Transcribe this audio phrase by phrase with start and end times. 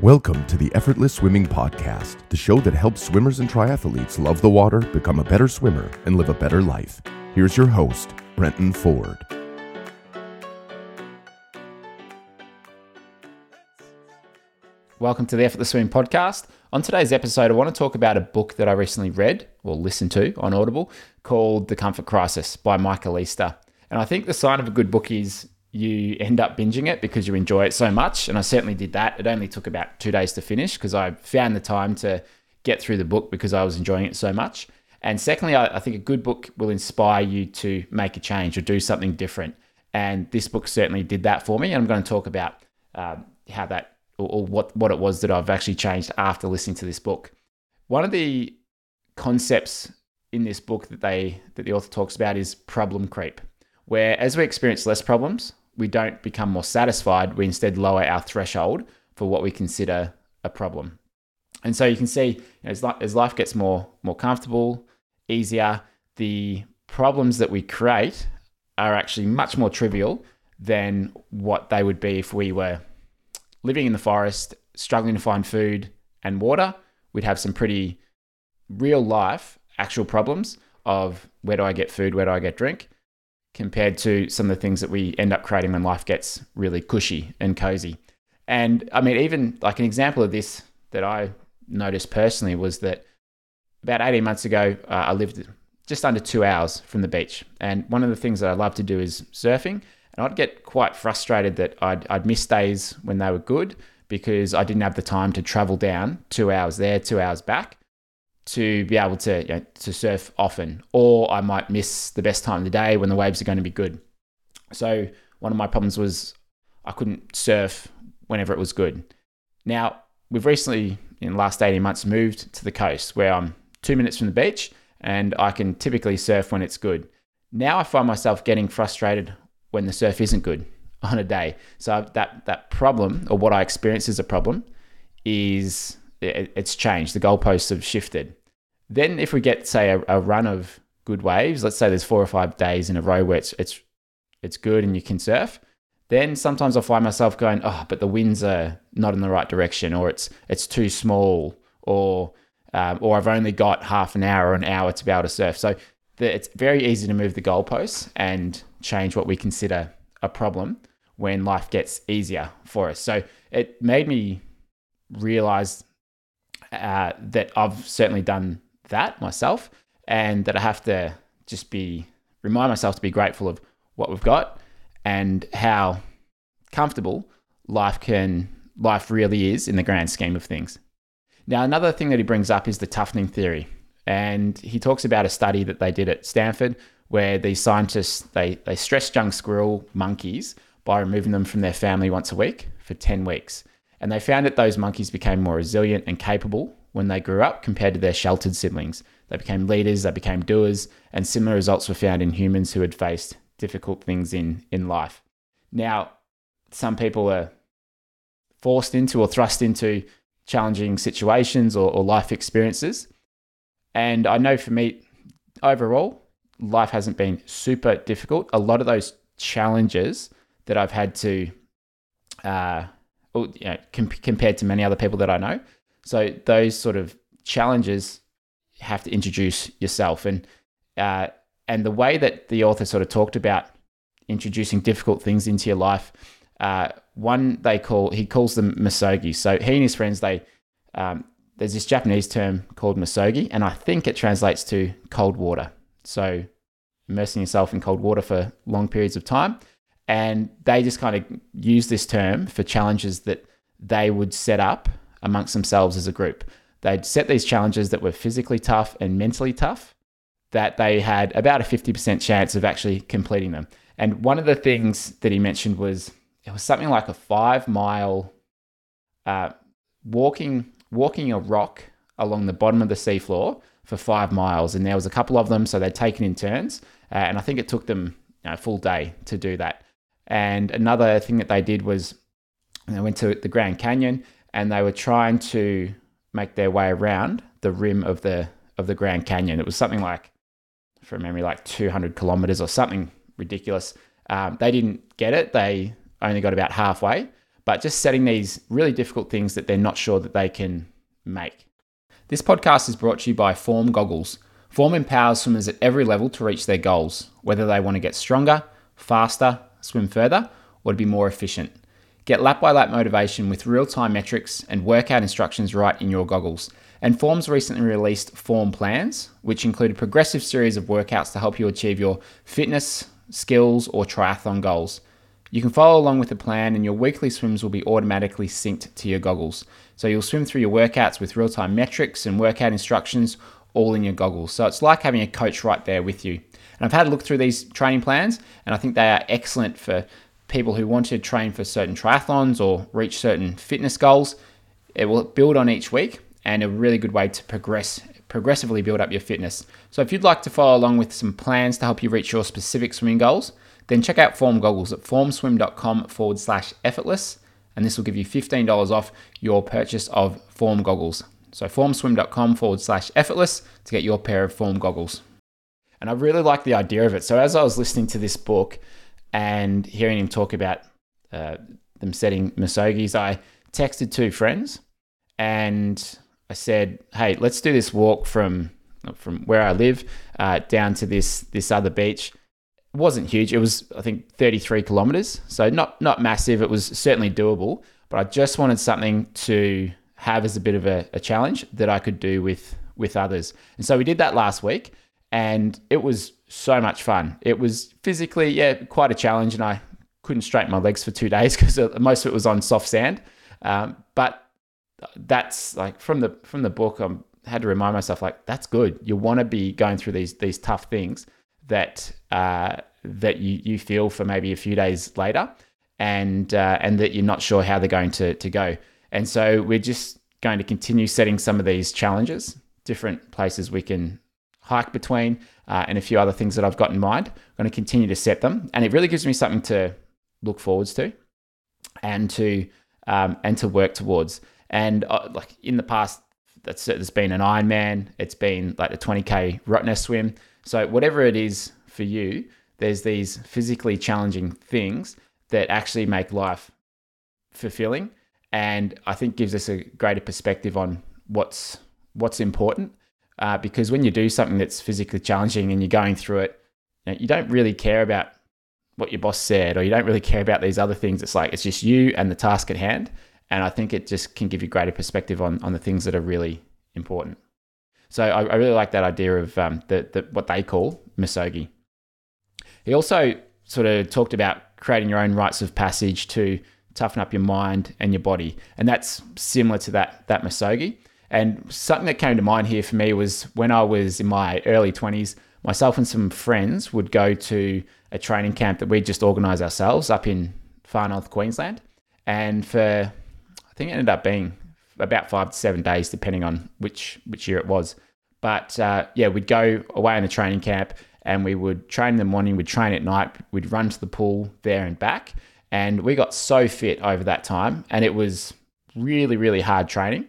[0.00, 4.48] Welcome to the Effortless Swimming Podcast, the show that helps swimmers and triathletes love the
[4.48, 7.02] water, become a better swimmer, and live a better life.
[7.34, 9.18] Here's your host, Brenton Ford.
[15.00, 16.46] Welcome to the Effortless Swimming Podcast.
[16.72, 19.74] On today's episode, I want to talk about a book that I recently read or
[19.74, 20.92] listened to on Audible
[21.24, 23.56] called The Comfort Crisis by Michael Easter.
[23.90, 27.00] And I think the sign of a good book is you end up binging it
[27.00, 28.28] because you enjoy it so much.
[28.28, 29.18] And I certainly did that.
[29.20, 32.22] It only took about two days to finish because I found the time to
[32.62, 34.68] get through the book because I was enjoying it so much.
[35.02, 38.56] And secondly, I, I think a good book will inspire you to make a change
[38.58, 39.54] or do something different.
[39.92, 41.72] And this book certainly did that for me.
[41.72, 42.54] And I'm going to talk about
[42.94, 46.76] um, how that or, or what, what it was that I've actually changed after listening
[46.76, 47.32] to this book.
[47.86, 48.54] One of the
[49.16, 49.92] concepts
[50.32, 53.40] in this book that they that the author talks about is problem creep,
[53.86, 57.34] where as we experience less problems, we don't become more satisfied.
[57.38, 58.82] We instead lower our threshold
[59.14, 60.12] for what we consider
[60.44, 60.98] a problem.
[61.64, 64.84] And so you can see you know, as, as life gets more more comfortable,
[65.28, 65.80] easier,
[66.16, 68.26] the problems that we create
[68.76, 70.24] are actually much more trivial
[70.58, 72.80] than what they would be if we were
[73.62, 75.90] living in the forest, struggling to find food
[76.22, 76.74] and water.
[77.12, 78.00] We'd have some pretty
[78.68, 82.88] real life actual problems of where do I get food, where do I get drink,
[83.58, 86.80] compared to some of the things that we end up creating when life gets really
[86.80, 87.96] cushy and cozy.
[88.46, 91.32] And I mean, even like an example of this that I
[91.66, 93.04] noticed personally was that
[93.82, 95.44] about 18 months ago, uh, I lived
[95.88, 97.44] just under two hours from the beach.
[97.60, 99.82] And one of the things that I love to do is surfing.
[100.14, 103.74] And I'd get quite frustrated that I'd, I'd miss days when they were good
[104.06, 107.76] because I didn't have the time to travel down two hours there, two hours back
[108.48, 112.44] to be able to you know, to surf often, or I might miss the best
[112.44, 114.00] time of the day when the waves are going to be good.
[114.72, 115.06] So
[115.40, 116.34] one of my problems was
[116.84, 117.88] I couldn't surf
[118.26, 119.14] whenever it was good.
[119.66, 123.96] Now we've recently, in the last eighteen months, moved to the coast where I'm two
[123.96, 127.06] minutes from the beach and I can typically surf when it's good.
[127.52, 129.34] Now I find myself getting frustrated
[129.72, 130.64] when the surf isn't good
[131.02, 131.56] on a day.
[131.76, 134.64] So that that problem or what I experience as a problem
[135.26, 137.14] is it's changed.
[137.14, 138.34] The goalposts have shifted.
[138.90, 142.22] Then, if we get say a, a, run of good waves, let's say there's four
[142.22, 143.80] or five days in a row where it's it's
[144.42, 145.60] it's good and you can surf.
[146.08, 149.48] Then sometimes I find myself going, oh, but the winds are not in the right
[149.48, 152.32] direction, or it's it's too small, or
[152.72, 155.28] um, or I've only got half an hour or an hour to be able to
[155.28, 155.56] surf.
[155.58, 155.74] So
[156.16, 160.78] the, it's very easy to move the goalposts and change what we consider a problem
[161.16, 163.00] when life gets easier for us.
[163.00, 164.40] So it made me
[165.10, 165.84] realize
[166.70, 169.70] uh, that I've certainly done that myself
[170.06, 171.14] and that I have to
[171.46, 172.06] just be
[172.42, 173.60] remind myself to be grateful of
[173.96, 174.60] what we've got
[175.04, 176.00] and how
[176.70, 177.28] comfortable
[177.66, 180.78] life can life really is in the grand scheme of things.
[181.46, 183.66] Now another thing that he brings up is the toughening theory.
[184.06, 186.76] And he talks about a study that they did at Stanford
[187.08, 192.08] where these scientists they, they stressed young squirrel monkeys by removing them from their family
[192.08, 193.64] once a week for 10 weeks.
[194.00, 197.62] And they found that those monkeys became more resilient and capable when they grew up
[197.62, 199.04] compared to their sheltered siblings.
[199.28, 202.92] They became leaders, they became doers, and similar results were found in humans who had
[202.92, 205.22] faced difficult things in, in life.
[205.70, 206.10] Now,
[206.72, 207.52] some people are
[208.60, 210.02] forced into or thrust into
[210.44, 213.06] challenging situations or, or life experiences.
[213.94, 215.02] And I know for me,
[215.62, 216.20] overall,
[216.58, 218.50] life hasn't been super difficult.
[218.52, 220.30] A lot of those challenges
[220.66, 221.48] that I've had to,
[222.42, 222.86] uh,
[223.36, 225.60] you know, com- compared to many other people that I know,
[226.08, 227.14] so those sort of
[227.44, 228.20] challenges
[228.80, 230.46] have to introduce yourself, and
[230.96, 231.26] uh,
[231.66, 233.66] and the way that the author sort of talked about
[234.26, 236.12] introducing difficult things into your life.
[236.60, 239.34] Uh, one they call he calls them misogi.
[239.34, 240.42] So he and his friends they
[240.94, 241.24] um,
[241.58, 245.70] there's this Japanese term called misogi, and I think it translates to cold water.
[246.04, 246.44] So
[247.06, 249.58] immersing yourself in cold water for long periods of time.
[250.06, 253.44] And they just kind of use this term for challenges that
[253.78, 254.88] they would set up
[255.22, 256.44] amongst themselves as a group.
[256.80, 259.94] They'd set these challenges that were physically tough and mentally tough,
[260.52, 263.68] that they had about a 50% chance of actually completing them.
[263.98, 266.12] And one of the things that he mentioned was
[266.44, 268.32] it was something like a five mile
[269.26, 269.50] uh,
[270.04, 271.84] walking walking a rock
[272.18, 274.74] along the bottom of the seafloor for five miles.
[274.74, 276.80] And there was a couple of them, so they'd taken in turns.
[277.12, 279.82] Uh, and I think it took them you know, a full day to do that.
[280.26, 282.14] And another thing that they did was
[282.86, 284.24] they went to the Grand Canyon
[284.54, 285.94] and they were trying to
[286.32, 289.58] make their way around the rim of the of the Grand Canyon.
[289.58, 290.30] It was something like,
[291.02, 293.94] from memory, like 200 kilometers or something ridiculous.
[294.30, 295.52] Um, they didn't get it.
[295.52, 297.28] They only got about halfway,
[297.64, 300.86] but just setting these really difficult things that they're not sure that they can
[301.24, 301.66] make.
[302.28, 304.38] This podcast is brought to you by Form Goggles.
[304.68, 308.14] Form empowers swimmers at every level to reach their goals, whether they want to get
[308.14, 308.62] stronger,
[308.96, 310.50] faster, swim further,
[310.84, 311.72] or to be more efficient.
[312.28, 316.26] Get lap by lap motivation with real time metrics and workout instructions right in your
[316.26, 316.68] goggles.
[317.00, 321.58] And Form's recently released Form Plans, which include a progressive series of workouts to help
[321.58, 325.00] you achieve your fitness, skills, or triathlon goals.
[325.50, 328.94] You can follow along with the plan, and your weekly swims will be automatically synced
[328.94, 329.64] to your goggles.
[329.96, 333.38] So you'll swim through your workouts with real time metrics and workout instructions
[333.72, 334.52] all in your goggles.
[334.52, 336.34] So it's like having a coach right there with you.
[336.34, 339.78] And I've had a look through these training plans, and I think they are excellent
[339.78, 340.04] for
[340.48, 344.34] people who want to train for certain triathlons or reach certain fitness goals.
[344.94, 349.00] It will build on each week and a really good way to progress progressively build
[349.00, 349.66] up your fitness.
[349.90, 352.44] So if you'd like to follow along with some plans to help you reach your
[352.44, 353.52] specific swimming goals,
[353.86, 357.38] then check out Form Goggles at formswim.com forward slash effortless,
[357.74, 361.24] and this will give you $15 off your purchase of Form Goggles.
[361.52, 365.22] So formswim.com forward slash effortless to get your pair of Form Goggles.
[366.00, 367.24] And I really like the idea of it.
[367.24, 368.78] So as I was listening to this book
[369.32, 370.80] and hearing him talk about
[371.32, 371.56] uh,
[372.00, 373.38] them setting misogis, I
[373.72, 374.80] texted two friends
[375.38, 376.18] and
[376.50, 378.70] I said, "Hey, let's do this walk from
[379.14, 380.04] from where I live
[380.38, 382.32] uh, down to this this other beach."
[382.94, 383.52] It wasn't huge.
[383.52, 386.62] It was I think 33 kilometers, so not not massive.
[386.62, 390.86] It was certainly doable, but I just wanted something to have as a bit of
[390.86, 393.54] a, a challenge that I could do with with others.
[393.76, 394.92] And so we did that last week,
[395.32, 397.36] and it was so much fun.
[397.42, 399.80] It was physically, yeah, quite a challenge, and I
[400.22, 403.22] couldn't straighten my legs for two days because most of it was on soft sand.
[403.62, 404.44] Um, but
[405.16, 407.00] that's like from the from the book.
[407.00, 407.08] I
[407.48, 408.98] had to remind myself like that's good.
[409.02, 411.26] You want to be going through these these tough things
[411.66, 415.50] that uh, that you you feel for maybe a few days later,
[415.98, 418.76] and uh, and that you're not sure how they're going to to go.
[419.12, 423.82] And so we're just going to continue setting some of these challenges, different places we
[423.82, 424.20] can
[424.68, 427.28] hike between, uh, and a few other things that I've got in mind.
[427.28, 429.94] I'm going to continue to set them, and it really gives me something to
[430.42, 431.12] look forwards to,
[432.02, 432.68] and to
[433.06, 434.42] um, and to work towards.
[434.70, 436.20] And uh, like in the past,
[436.64, 440.34] that's there's been an Ironman, it's been like the 20k Rottnest swim.
[440.64, 442.44] So whatever it is for you,
[442.76, 445.16] there's these physically challenging things
[445.48, 446.70] that actually make life
[447.52, 448.10] fulfilling,
[448.52, 451.78] and I think gives us a greater perspective on what's
[452.12, 452.92] what's important.
[453.38, 456.60] Uh, because when you do something that's physically challenging and you're going through it,
[457.06, 458.28] you, know, you don't really care about
[458.96, 461.22] what your boss said, or you don't really care about these other things.
[461.22, 463.10] It's like it's just you and the task at hand.
[463.50, 466.14] And I think it just can give you greater perspective on, on the things that
[466.14, 466.60] are really
[466.94, 467.38] important.
[468.08, 471.68] So I, I really like that idea of um, the, the, what they call misogi.
[472.84, 473.34] He also
[473.64, 476.58] sort of talked about creating your own rites of passage to
[476.94, 478.56] toughen up your mind and your body.
[478.76, 480.98] And that's similar to that, that misogi.
[481.30, 484.62] And something that came to mind here for me was when I was in my
[484.64, 487.82] early 20s, myself and some friends would go to
[488.12, 490.54] a training camp that we just organised ourselves up in
[490.84, 491.82] far north Queensland.
[492.26, 493.12] And for
[493.58, 494.56] I think it ended up being
[494.98, 497.94] about five to seven days, depending on which which year it was.
[498.40, 502.16] But uh, yeah, we'd go away on a training camp and we would train in
[502.16, 505.34] the morning, we'd train at night, we'd run to the pool there and back.
[505.70, 507.84] And we got so fit over that time.
[507.90, 508.54] And it was
[508.96, 510.26] really, really hard training,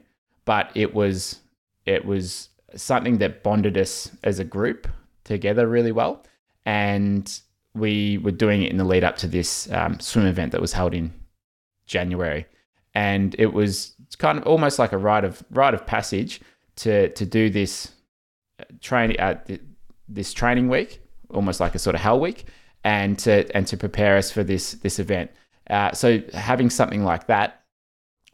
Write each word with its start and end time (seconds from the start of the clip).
but 0.49 0.71
it 0.73 0.95
was 0.95 1.41
it 1.85 2.05
was 2.05 2.49
something 2.75 3.19
that 3.19 3.43
bonded 3.43 3.77
us 3.77 4.09
as 4.23 4.39
a 4.39 4.43
group 4.43 4.87
together 5.23 5.67
really 5.67 5.91
well. 5.91 6.23
And 6.65 7.25
we 7.75 8.17
were 8.17 8.31
doing 8.31 8.63
it 8.63 8.71
in 8.71 8.77
the 8.77 8.83
lead 8.83 9.03
up 9.03 9.15
to 9.17 9.27
this 9.27 9.71
um, 9.71 9.99
swim 9.99 10.25
event 10.25 10.51
that 10.53 10.61
was 10.61 10.73
held 10.73 10.95
in 10.95 11.13
January 11.85 12.47
and 12.95 13.35
it 13.37 13.53
was 13.53 13.93
kind 14.17 14.39
of 14.39 14.47
almost 14.47 14.79
like 14.79 14.91
a 14.91 14.97
rite 14.97 15.23
of 15.23 15.43
rite 15.51 15.75
of 15.75 15.85
passage 15.85 16.41
to 16.77 17.09
to 17.09 17.25
do 17.25 17.51
this 17.51 17.91
uh, 18.59 18.63
training 18.81 19.19
uh, 19.19 19.35
this 20.07 20.33
training 20.33 20.67
week, 20.67 21.01
almost 21.29 21.59
like 21.59 21.75
a 21.75 21.79
sort 21.79 21.95
of 21.95 22.01
hell 22.01 22.19
week, 22.19 22.45
and 22.83 23.19
to 23.19 23.55
and 23.55 23.67
to 23.67 23.77
prepare 23.77 24.17
us 24.17 24.31
for 24.31 24.43
this 24.43 24.71
this 24.85 24.97
event. 24.97 25.29
Uh, 25.69 25.91
so 25.91 26.19
having 26.33 26.71
something 26.71 27.03
like 27.03 27.27
that 27.27 27.61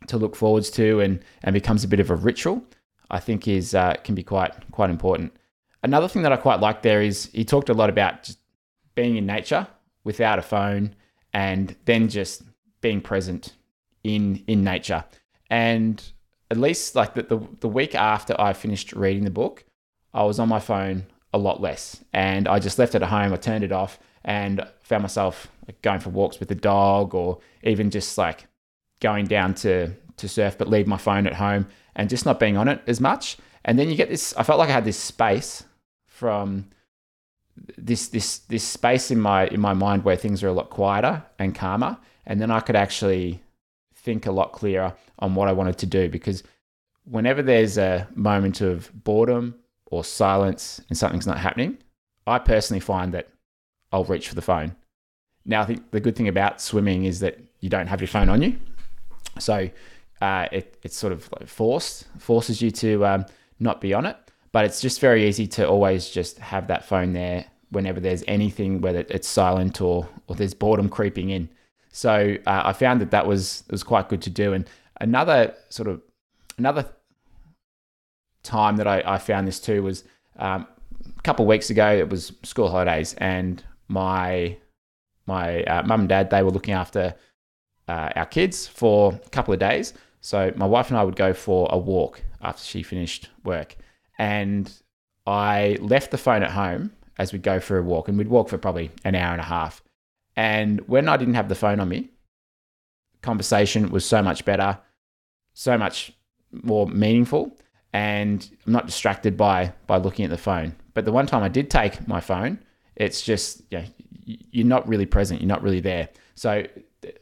to 0.08 0.18
look 0.18 0.36
forwards 0.36 0.70
to 0.72 1.00
and 1.00 1.20
and 1.44 1.54
becomes 1.54 1.84
a 1.84 1.88
bit 1.88 2.00
of 2.00 2.10
a 2.10 2.16
ritual, 2.16 2.64
I 3.10 3.20
think 3.20 3.48
is 3.48 3.76
uh, 3.76 3.96
can 4.04 4.16
be 4.16 4.24
quite 4.24 4.54
quite 4.72 4.90
important. 4.90 5.36
Another 5.84 6.08
thing 6.08 6.24
that 6.24 6.32
I 6.32 6.38
quite 6.38 6.60
like 6.60 6.82
there 6.82 7.02
is 7.02 7.30
he 7.34 7.46
talked 7.46 7.70
a 7.70 7.74
lot 7.74 7.90
about 7.90 8.24
just 8.24 8.40
being 8.96 9.18
in 9.18 9.26
nature 9.26 9.68
without 10.04 10.40
a 10.40 10.42
phone 10.42 10.96
and 11.34 11.76
then 11.86 12.08
just 12.08 12.44
being 12.82 13.02
present 13.02 13.54
in 14.04 14.44
in 14.48 14.64
nature. 14.64 15.04
And 15.50 16.04
at 16.50 16.58
least 16.58 16.96
like 16.96 17.14
the, 17.14 17.24
the, 17.24 17.40
the 17.60 17.68
week 17.68 17.96
after 17.96 18.36
I 18.40 18.54
finished 18.54 18.94
reading 18.94 19.24
the 19.24 19.32
book, 19.32 19.66
I 20.14 20.24
was 20.24 20.40
on 20.40 20.50
my 20.50 20.60
phone 20.60 21.06
a 21.34 21.38
lot 21.38 21.62
less. 21.62 22.04
And 22.14 22.48
I 22.48 22.60
just 22.60 22.80
left 22.80 22.96
it 22.96 23.02
at 23.02 23.10
home. 23.10 23.34
I 23.34 23.36
turned 23.36 23.64
it 23.64 23.72
off 23.72 24.00
and 24.24 24.66
found 24.82 25.04
myself 25.04 25.48
like 25.68 25.82
going 25.82 26.00
for 26.00 26.10
walks 26.10 26.40
with 26.40 26.50
the 26.50 26.56
dog 26.56 27.14
or 27.14 27.40
even 27.64 27.90
just 27.90 28.18
like 28.18 28.48
going 29.10 29.26
down 29.28 29.54
to, 29.54 29.92
to 30.18 30.28
surf, 30.28 30.58
but 30.58 30.68
leave 30.68 30.88
my 30.88 30.98
phone 30.98 31.28
at 31.28 31.34
home 31.34 31.68
and 31.96 32.10
just 32.10 32.26
not 32.26 32.40
being 32.40 32.58
on 32.58 32.68
it 32.68 32.82
as 32.88 33.00
much. 33.00 33.38
And 33.64 33.78
then 33.78 33.88
you 33.90 33.96
get 33.96 34.10
this, 34.10 34.34
I 34.36 34.42
felt 34.44 34.58
like 34.58 34.70
I 34.70 34.74
had 34.74 34.86
this 34.86 34.98
space 35.14 35.64
from 36.08 36.70
this 37.78 38.10
this 38.10 38.40
this 38.54 38.66
space 38.66 39.12
in 39.12 39.20
my 39.20 39.48
in 39.48 39.62
my 39.62 39.74
mind 39.74 40.04
where 40.04 40.18
things 40.18 40.44
are 40.44 40.50
a 40.50 40.58
lot 40.60 40.70
quieter 40.70 41.24
and 41.40 41.56
calmer 41.56 41.98
and 42.26 42.42
then 42.42 42.52
I 42.52 42.60
could 42.60 42.76
actually 42.76 43.42
think 43.96 44.26
a 44.26 44.32
lot 44.32 44.52
clearer 44.52 44.94
on 45.20 45.36
what 45.36 45.48
I 45.48 45.54
wanted 45.54 45.78
to 45.78 45.86
do 45.86 46.10
because 46.10 46.44
whenever 47.06 47.42
there's 47.42 47.78
a 47.78 48.08
moment 48.14 48.60
of 48.60 48.92
boredom 49.04 49.56
or 49.86 50.04
silence 50.04 50.82
and 50.90 50.98
something's 50.98 51.28
not 51.28 51.40
happening, 51.40 51.78
I 52.28 52.40
personally 52.40 52.82
find 52.82 53.14
that 53.14 53.30
I'll 53.92 54.04
reach 54.04 54.28
for 54.28 54.36
the 54.36 54.42
phone. 54.42 54.76
Now, 55.46 55.62
I 55.62 55.66
think 55.66 55.92
the 55.92 56.00
good 56.00 56.16
thing 56.16 56.28
about 56.28 56.60
swimming 56.60 57.06
is 57.06 57.20
that 57.20 57.40
you 57.62 57.70
don't 57.70 57.88
have 57.88 58.02
your 58.02 58.08
phone 58.08 58.30
on 58.30 58.42
you. 58.42 58.60
So 59.40 59.70
uh, 60.22 60.48
it, 60.52 60.78
it's 60.84 60.98
sort 60.98 61.14
of 61.14 61.24
forced, 61.46 62.06
forces 62.20 62.62
you 62.62 62.72
to 62.72 63.06
um, 63.06 63.26
not 63.60 63.82
be 63.82 63.94
on 63.94 64.06
it. 64.06 64.18
But 64.52 64.66
it's 64.66 64.80
just 64.80 65.02
very 65.02 65.28
easy 65.28 65.48
to 65.48 65.68
always 65.68 66.10
just 66.10 66.40
have 66.40 66.68
that 66.68 66.86
phone 66.86 67.12
there 67.14 67.46
whenever 67.72 68.00
there's 68.00 68.24
anything, 68.28 68.80
whether 68.80 69.06
it's 69.10 69.28
silent 69.28 69.82
or, 69.82 70.08
or 70.28 70.36
there's 70.36 70.54
boredom 70.54 70.88
creeping 70.88 71.30
in. 71.30 71.50
So 71.92 72.38
uh, 72.46 72.62
I 72.66 72.74
found 72.74 73.02
that 73.02 73.12
that 73.12 73.26
was 73.28 73.64
was 73.70 73.84
quite 73.84 74.10
good 74.10 74.22
to 74.24 74.30
do. 74.30 74.54
And 74.54 74.70
another 75.00 75.54
sort 75.70 75.88
of 75.88 76.02
another 76.58 76.86
time 78.44 78.78
that 78.78 78.88
I, 78.88 79.02
I 79.06 79.18
found 79.18 79.48
this 79.48 79.60
too 79.60 79.84
was 79.84 80.04
um, 80.38 80.68
a 81.18 81.22
couple 81.22 81.44
of 81.44 81.50
weeks 81.50 81.70
ago. 81.70 81.90
It 81.94 82.10
was 82.10 82.34
school 82.44 82.70
holidays, 82.70 83.14
and 83.18 83.64
my 83.88 84.58
my 85.26 85.64
uh, 85.64 85.84
mum 85.84 86.02
and 86.02 86.10
dad 86.10 86.30
they 86.30 86.44
were 86.44 86.52
looking 86.52 86.74
after 86.74 87.16
uh, 87.88 88.10
our 88.16 88.26
kids 88.26 88.68
for 88.68 89.20
a 89.26 89.30
couple 89.30 89.54
of 89.54 89.60
days. 89.60 89.94
So 90.22 90.52
my 90.56 90.66
wife 90.66 90.90
and 90.90 90.98
I 90.98 91.04
would 91.04 91.16
go 91.16 91.34
for 91.34 91.68
a 91.72 91.78
walk 91.78 92.22
after 92.42 92.64
she 92.64 92.84
finished 92.84 93.30
work, 93.44 93.76
and 94.18 94.72
I 95.26 95.78
left 95.80 96.12
the 96.12 96.18
phone 96.18 96.44
at 96.44 96.52
home 96.52 96.92
as 97.18 97.32
we'd 97.32 97.44
go 97.44 97.60
for 97.60 97.78
a 97.78 97.84
walk, 97.84 98.08
and 98.08 98.18
we'd 98.18 98.28
walk 98.28 98.50
for 98.50 98.58
probably 98.58 98.92
an 99.04 99.16
hour 99.16 99.32
and 99.32 99.42
a 99.42 99.46
half. 99.46 99.82
And 100.36 100.82
when 100.88 101.08
I 101.08 101.18
didn't 101.18 101.36
have 101.36 101.48
the 101.48 101.56
phone 101.56 101.80
on 101.80 101.88
me, 101.88 102.10
conversation 103.22 103.90
was 103.90 104.06
so 104.06 104.22
much 104.22 104.46
better, 104.46 104.80
so 105.54 105.78
much 105.78 106.12
more 106.52 106.88
meaningful, 106.88 107.58
and 107.94 108.48
I'm 108.66 108.74
not 108.74 108.86
distracted 108.86 109.38
by 109.38 109.74
by 109.88 109.98
looking 109.98 110.26
at 110.26 110.32
the 110.32 110.38
phone. 110.38 110.76
But 110.94 111.06
the 111.06 111.12
one 111.12 111.28
time 111.28 111.44
I 111.44 111.50
did 111.50 111.70
take 111.70 112.08
my 112.08 112.20
phone, 112.20 112.60
it's 112.96 113.22
just 113.22 113.62
you 113.70 113.80
know, 113.80 113.86
you're 114.26 114.66
not 114.66 114.88
really 114.88 115.06
present, 115.06 115.42
you're 115.42 115.48
not 115.48 115.64
really 115.64 115.82
there. 115.82 116.10
So 116.36 116.66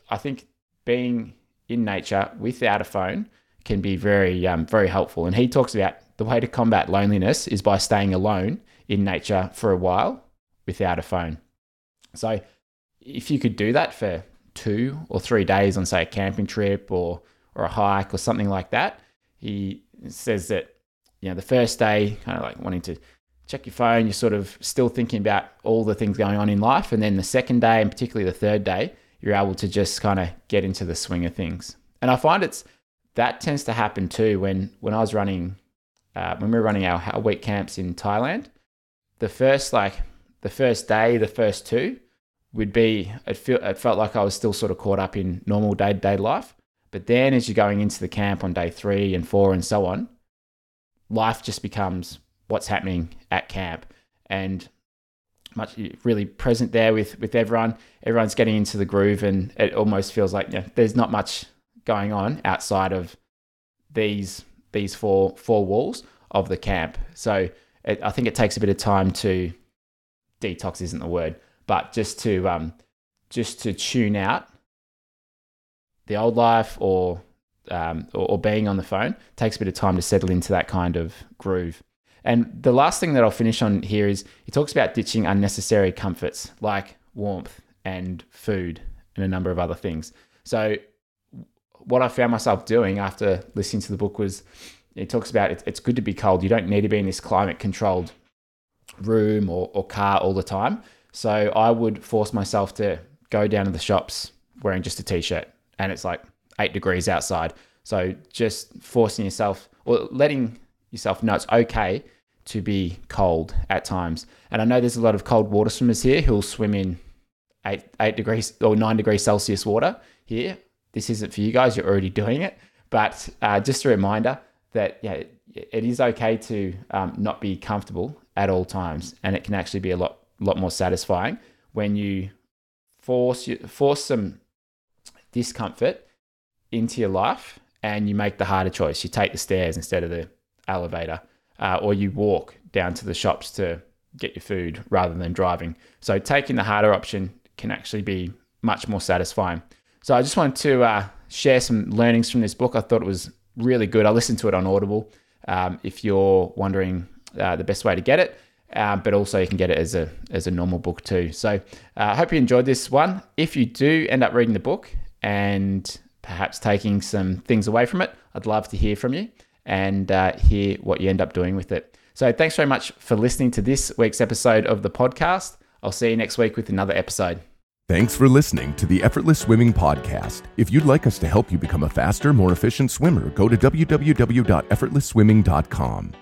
I 0.09 0.17
think 0.17 0.47
being 0.85 1.33
in 1.67 1.83
nature 1.83 2.29
without 2.39 2.81
a 2.81 2.83
phone 2.83 3.29
can 3.63 3.81
be 3.81 3.95
very 3.95 4.45
um, 4.47 4.65
very 4.65 4.87
helpful. 4.87 5.25
And 5.25 5.35
he 5.35 5.47
talks 5.47 5.75
about 5.75 5.95
the 6.17 6.25
way 6.25 6.39
to 6.39 6.47
combat 6.47 6.89
loneliness 6.89 7.47
is 7.47 7.61
by 7.61 7.77
staying 7.77 8.13
alone 8.13 8.61
in 8.87 9.03
nature 9.03 9.49
for 9.53 9.71
a 9.71 9.77
while 9.77 10.23
without 10.65 10.99
a 10.99 11.01
phone. 11.01 11.37
So 12.13 12.39
if 13.01 13.31
you 13.31 13.39
could 13.39 13.55
do 13.55 13.73
that 13.73 13.93
for 13.93 14.23
two 14.53 14.99
or 15.09 15.19
three 15.19 15.43
days 15.43 15.77
on 15.77 15.85
say 15.85 16.03
a 16.03 16.05
camping 16.05 16.47
trip 16.47 16.91
or 16.91 17.21
or 17.55 17.65
a 17.65 17.69
hike 17.69 18.13
or 18.13 18.17
something 18.17 18.49
like 18.49 18.71
that, 18.71 18.99
he 19.37 19.83
says 20.07 20.47
that 20.49 20.75
you 21.21 21.29
know 21.29 21.35
the 21.35 21.41
first 21.41 21.79
day 21.79 22.17
kind 22.23 22.37
of 22.37 22.43
like 22.43 22.59
wanting 22.59 22.81
to 22.81 22.97
check 23.47 23.65
your 23.65 23.73
phone, 23.73 24.05
you're 24.05 24.13
sort 24.13 24.33
of 24.33 24.57
still 24.61 24.89
thinking 24.89 25.19
about 25.19 25.45
all 25.63 25.83
the 25.83 25.95
things 25.95 26.17
going 26.17 26.37
on 26.37 26.49
in 26.49 26.59
life, 26.59 26.91
and 26.91 27.03
then 27.03 27.17
the 27.17 27.23
second 27.23 27.59
day 27.61 27.81
and 27.81 27.91
particularly 27.91 28.29
the 28.29 28.37
third 28.37 28.63
day, 28.63 28.93
you're 29.23 29.35
able 29.35 29.55
to 29.55 29.69
just 29.69 30.01
kind 30.01 30.19
of 30.19 30.29
get 30.49 30.65
into 30.65 30.83
the 30.83 30.95
swing 30.95 31.25
of 31.25 31.33
things. 31.33 31.77
And 32.01 32.11
I 32.11 32.17
find 32.17 32.43
it's 32.43 32.65
that 33.15 33.39
tends 33.39 33.63
to 33.63 33.73
happen 33.73 34.09
too 34.09 34.41
when 34.41 34.69
when 34.81 34.93
I 34.93 34.99
was 34.99 35.13
running 35.13 35.55
uh, 36.13 36.35
when 36.37 36.51
we 36.51 36.57
were 36.59 36.63
running 36.63 36.85
our 36.85 37.19
week 37.21 37.41
camps 37.41 37.77
in 37.77 37.95
Thailand. 37.95 38.47
The 39.19 39.29
first 39.29 39.71
like 39.71 40.01
the 40.41 40.49
first 40.49 40.89
day, 40.89 41.15
the 41.17 41.27
first 41.27 41.65
two 41.65 41.99
would 42.51 42.73
be 42.73 43.13
it 43.25 43.37
feel 43.37 43.63
it 43.63 43.77
felt 43.77 43.97
like 43.97 44.17
I 44.17 44.23
was 44.23 44.35
still 44.35 44.51
sort 44.51 44.71
of 44.71 44.77
caught 44.77 44.99
up 44.99 45.15
in 45.15 45.41
normal 45.45 45.73
day 45.73 45.93
to 45.93 45.99
day 45.99 46.17
life. 46.17 46.53
But 46.91 47.07
then 47.07 47.33
as 47.33 47.47
you're 47.47 47.55
going 47.55 47.79
into 47.79 48.01
the 48.01 48.09
camp 48.09 48.43
on 48.43 48.51
day 48.51 48.69
three 48.69 49.15
and 49.15 49.25
four 49.25 49.53
and 49.53 49.63
so 49.63 49.85
on, 49.85 50.09
life 51.09 51.41
just 51.41 51.61
becomes 51.61 52.19
what's 52.49 52.67
happening 52.67 53.15
at 53.31 53.47
camp 53.47 53.85
and 54.25 54.67
much 55.55 55.77
really 56.03 56.25
present 56.25 56.71
there 56.71 56.93
with 56.93 57.19
with 57.19 57.35
everyone. 57.35 57.77
Everyone's 58.03 58.35
getting 58.35 58.55
into 58.55 58.77
the 58.77 58.85
groove, 58.85 59.23
and 59.23 59.53
it 59.57 59.73
almost 59.73 60.13
feels 60.13 60.33
like 60.33 60.75
there's 60.75 60.95
not 60.95 61.11
much 61.11 61.45
going 61.85 62.13
on 62.13 62.41
outside 62.45 62.93
of 62.93 63.15
these 63.91 64.43
these 64.71 64.95
four 64.95 65.35
four 65.37 65.65
walls 65.65 66.03
of 66.31 66.49
the 66.49 66.57
camp. 66.57 66.97
So 67.13 67.49
it, 67.83 67.99
I 68.01 68.11
think 68.11 68.27
it 68.27 68.35
takes 68.35 68.57
a 68.57 68.59
bit 68.59 68.69
of 68.69 68.77
time 68.77 69.11
to 69.11 69.53
detox 70.41 70.81
isn't 70.81 70.99
the 70.99 71.07
word, 71.07 71.35
but 71.67 71.93
just 71.93 72.19
to 72.21 72.47
um, 72.49 72.73
just 73.29 73.61
to 73.61 73.73
tune 73.73 74.15
out 74.15 74.47
the 76.07 76.17
old 76.17 76.35
life 76.35 76.77
or, 76.79 77.21
um, 77.71 78.07
or 78.13 78.31
or 78.31 78.37
being 78.37 78.67
on 78.67 78.77
the 78.77 78.83
phone 78.83 79.15
takes 79.35 79.55
a 79.55 79.59
bit 79.59 79.67
of 79.67 79.73
time 79.73 79.95
to 79.95 80.01
settle 80.01 80.31
into 80.31 80.49
that 80.49 80.67
kind 80.67 80.97
of 80.97 81.13
groove. 81.37 81.81
And 82.25 82.57
the 82.61 82.71
last 82.71 82.99
thing 82.99 83.13
that 83.13 83.23
I'll 83.23 83.31
finish 83.31 83.61
on 83.61 83.81
here 83.81 84.07
is 84.07 84.23
he 84.45 84.51
talks 84.51 84.71
about 84.71 84.93
ditching 84.93 85.25
unnecessary 85.25 85.91
comforts 85.91 86.51
like 86.61 86.95
warmth 87.15 87.61
and 87.85 88.23
food 88.29 88.81
and 89.15 89.25
a 89.25 89.27
number 89.27 89.51
of 89.51 89.59
other 89.59 89.75
things. 89.75 90.13
So, 90.43 90.75
what 91.85 92.01
I 92.01 92.07
found 92.07 92.31
myself 92.31 92.65
doing 92.65 92.99
after 92.99 93.43
listening 93.55 93.81
to 93.81 93.91
the 93.91 93.97
book 93.97 94.17
was 94.17 94.43
he 94.95 95.05
talks 95.05 95.29
about 95.29 95.51
it, 95.51 95.63
it's 95.65 95.81
good 95.81 95.97
to 95.97 96.01
be 96.01 96.13
cold. 96.13 96.43
You 96.43 96.49
don't 96.49 96.69
need 96.69 96.81
to 96.81 96.89
be 96.89 96.97
in 96.97 97.05
this 97.05 97.19
climate 97.19 97.59
controlled 97.59 98.13
room 99.01 99.49
or, 99.49 99.69
or 99.73 99.85
car 99.85 100.19
all 100.19 100.33
the 100.33 100.43
time. 100.43 100.81
So, 101.11 101.51
I 101.55 101.71
would 101.71 102.03
force 102.03 102.33
myself 102.33 102.73
to 102.75 102.99
go 103.29 103.47
down 103.47 103.65
to 103.65 103.71
the 103.71 103.79
shops 103.79 104.31
wearing 104.61 104.81
just 104.81 104.99
a 104.99 105.03
t 105.03 105.19
shirt 105.21 105.47
and 105.79 105.91
it's 105.91 106.05
like 106.05 106.21
eight 106.59 106.73
degrees 106.73 107.09
outside. 107.09 107.53
So, 107.83 108.15
just 108.31 108.81
forcing 108.81 109.25
yourself 109.25 109.67
or 109.85 110.07
letting 110.09 110.57
yourself 110.93 111.23
know 111.23 111.33
it's 111.33 111.47
okay 111.51 112.03
to 112.45 112.61
be 112.61 112.99
cold 113.09 113.55
at 113.69 113.83
times. 113.83 114.25
And 114.51 114.61
I 114.61 114.65
know 114.65 114.79
there's 114.79 114.95
a 114.95 115.01
lot 115.01 115.15
of 115.15 115.23
cold 115.23 115.49
water 115.49 115.69
swimmers 115.69 116.03
here 116.03 116.21
who'll 116.21 116.41
swim 116.41 116.73
in 116.73 116.99
eight, 117.65 117.83
eight 117.99 118.15
degrees 118.15 118.53
or 118.61 118.75
nine 118.75 118.95
degrees 118.95 119.23
Celsius 119.23 119.65
water 119.65 119.99
here. 120.25 120.57
This 120.91 121.09
isn't 121.09 121.33
for 121.33 121.41
you 121.41 121.51
guys, 121.51 121.75
you're 121.75 121.87
already 121.87 122.09
doing 122.09 122.41
it. 122.41 122.57
But 122.89 123.27
uh, 123.41 123.59
just 123.59 123.85
a 123.85 123.89
reminder 123.89 124.39
that 124.73 124.99
yeah, 125.01 125.13
it, 125.13 125.41
it 125.55 125.83
is 125.83 125.99
okay 125.99 126.37
to 126.37 126.73
um, 126.91 127.13
not 127.17 127.41
be 127.41 127.57
comfortable 127.57 128.21
at 128.37 128.49
all 128.49 128.65
times. 128.65 129.15
And 129.23 129.35
it 129.35 129.43
can 129.43 129.55
actually 129.55 129.79
be 129.79 129.91
a 129.91 129.97
lot, 129.97 130.19
lot 130.39 130.57
more 130.57 130.71
satisfying 130.71 131.39
when 131.71 131.95
you 131.95 132.29
force, 132.99 133.47
you, 133.47 133.57
force 133.57 134.03
some 134.03 134.39
discomfort 135.31 136.05
into 136.71 137.01
your 137.01 137.09
life 137.09 137.59
and 137.81 138.07
you 138.07 138.15
make 138.15 138.37
the 138.37 138.45
harder 138.45 138.69
choice. 138.69 139.03
You 139.03 139.09
take 139.09 139.31
the 139.31 139.37
stairs 139.37 139.75
instead 139.75 140.03
of 140.03 140.09
the 140.11 140.29
elevator 140.67 141.21
uh, 141.59 141.79
or 141.81 141.93
you 141.93 142.11
walk 142.11 142.55
down 142.71 142.93
to 142.95 143.05
the 143.05 143.13
shops 143.13 143.51
to 143.51 143.81
get 144.17 144.35
your 144.35 144.41
food 144.41 144.83
rather 144.89 145.13
than 145.13 145.33
driving. 145.33 145.75
So 146.01 146.19
taking 146.19 146.55
the 146.55 146.63
harder 146.63 146.93
option 146.93 147.33
can 147.57 147.71
actually 147.71 148.01
be 148.01 148.31
much 148.61 148.87
more 148.87 149.01
satisfying. 149.01 149.61
So 150.01 150.15
I 150.15 150.21
just 150.21 150.37
wanted 150.37 150.55
to 150.57 150.83
uh, 150.83 151.07
share 151.29 151.59
some 151.59 151.89
learnings 151.89 152.29
from 152.29 152.41
this 152.41 152.53
book. 152.53 152.75
I 152.75 152.81
thought 152.81 153.01
it 153.01 153.07
was 153.07 153.31
really 153.57 153.87
good. 153.87 154.05
I 154.05 154.11
listened 154.11 154.39
to 154.39 154.47
it 154.47 154.53
on 154.53 154.65
Audible. 154.65 155.09
Um, 155.47 155.79
if 155.83 156.03
you're 156.03 156.53
wondering 156.55 157.07
uh, 157.39 157.55
the 157.55 157.63
best 157.63 157.85
way 157.85 157.95
to 157.95 158.01
get 158.01 158.19
it, 158.19 158.37
uh, 158.73 158.95
but 158.95 159.13
also 159.13 159.39
you 159.39 159.47
can 159.47 159.57
get 159.57 159.69
it 159.69 159.77
as 159.77 159.93
a 159.93 160.09
as 160.31 160.47
a 160.47 160.51
normal 160.51 160.79
book 160.79 161.01
too. 161.03 161.31
So 161.31 161.55
uh, 161.55 161.59
I 161.95 162.15
hope 162.15 162.31
you 162.31 162.37
enjoyed 162.37 162.65
this 162.65 162.89
one. 162.89 163.21
If 163.37 163.55
you 163.55 163.65
do 163.65 164.07
end 164.09 164.23
up 164.23 164.33
reading 164.33 164.53
the 164.53 164.59
book 164.59 164.89
and 165.21 165.99
perhaps 166.21 166.59
taking 166.59 167.01
some 167.01 167.37
things 167.37 167.67
away 167.67 167.85
from 167.85 168.01
it, 168.01 168.13
I'd 168.33 168.45
love 168.45 168.67
to 168.69 168.77
hear 168.77 168.95
from 168.95 169.13
you 169.13 169.29
and 169.65 170.11
uh, 170.11 170.37
hear 170.37 170.77
what 170.77 171.01
you 171.01 171.09
end 171.09 171.21
up 171.21 171.33
doing 171.33 171.55
with 171.55 171.71
it. 171.71 171.97
So, 172.13 172.31
thanks 172.31 172.55
very 172.55 172.67
much 172.67 172.91
for 172.99 173.15
listening 173.15 173.51
to 173.51 173.61
this 173.61 173.91
week's 173.97 174.21
episode 174.21 174.65
of 174.65 174.83
the 174.83 174.89
podcast. 174.89 175.57
I'll 175.81 175.91
see 175.91 176.11
you 176.11 176.17
next 176.17 176.37
week 176.37 176.55
with 176.55 176.69
another 176.69 176.95
episode. 176.95 177.41
Thanks 177.89 178.15
for 178.15 178.29
listening 178.29 178.73
to 178.75 178.85
the 178.85 179.03
Effortless 179.03 179.39
Swimming 179.39 179.73
Podcast. 179.73 180.43
If 180.55 180.71
you'd 180.71 180.85
like 180.85 181.05
us 181.05 181.19
to 181.19 181.27
help 181.27 181.51
you 181.51 181.57
become 181.57 181.83
a 181.83 181.89
faster, 181.89 182.31
more 182.31 182.53
efficient 182.53 182.91
swimmer, 182.91 183.29
go 183.31 183.49
to 183.49 183.57
www.effortlessswimming.com. 183.57 186.13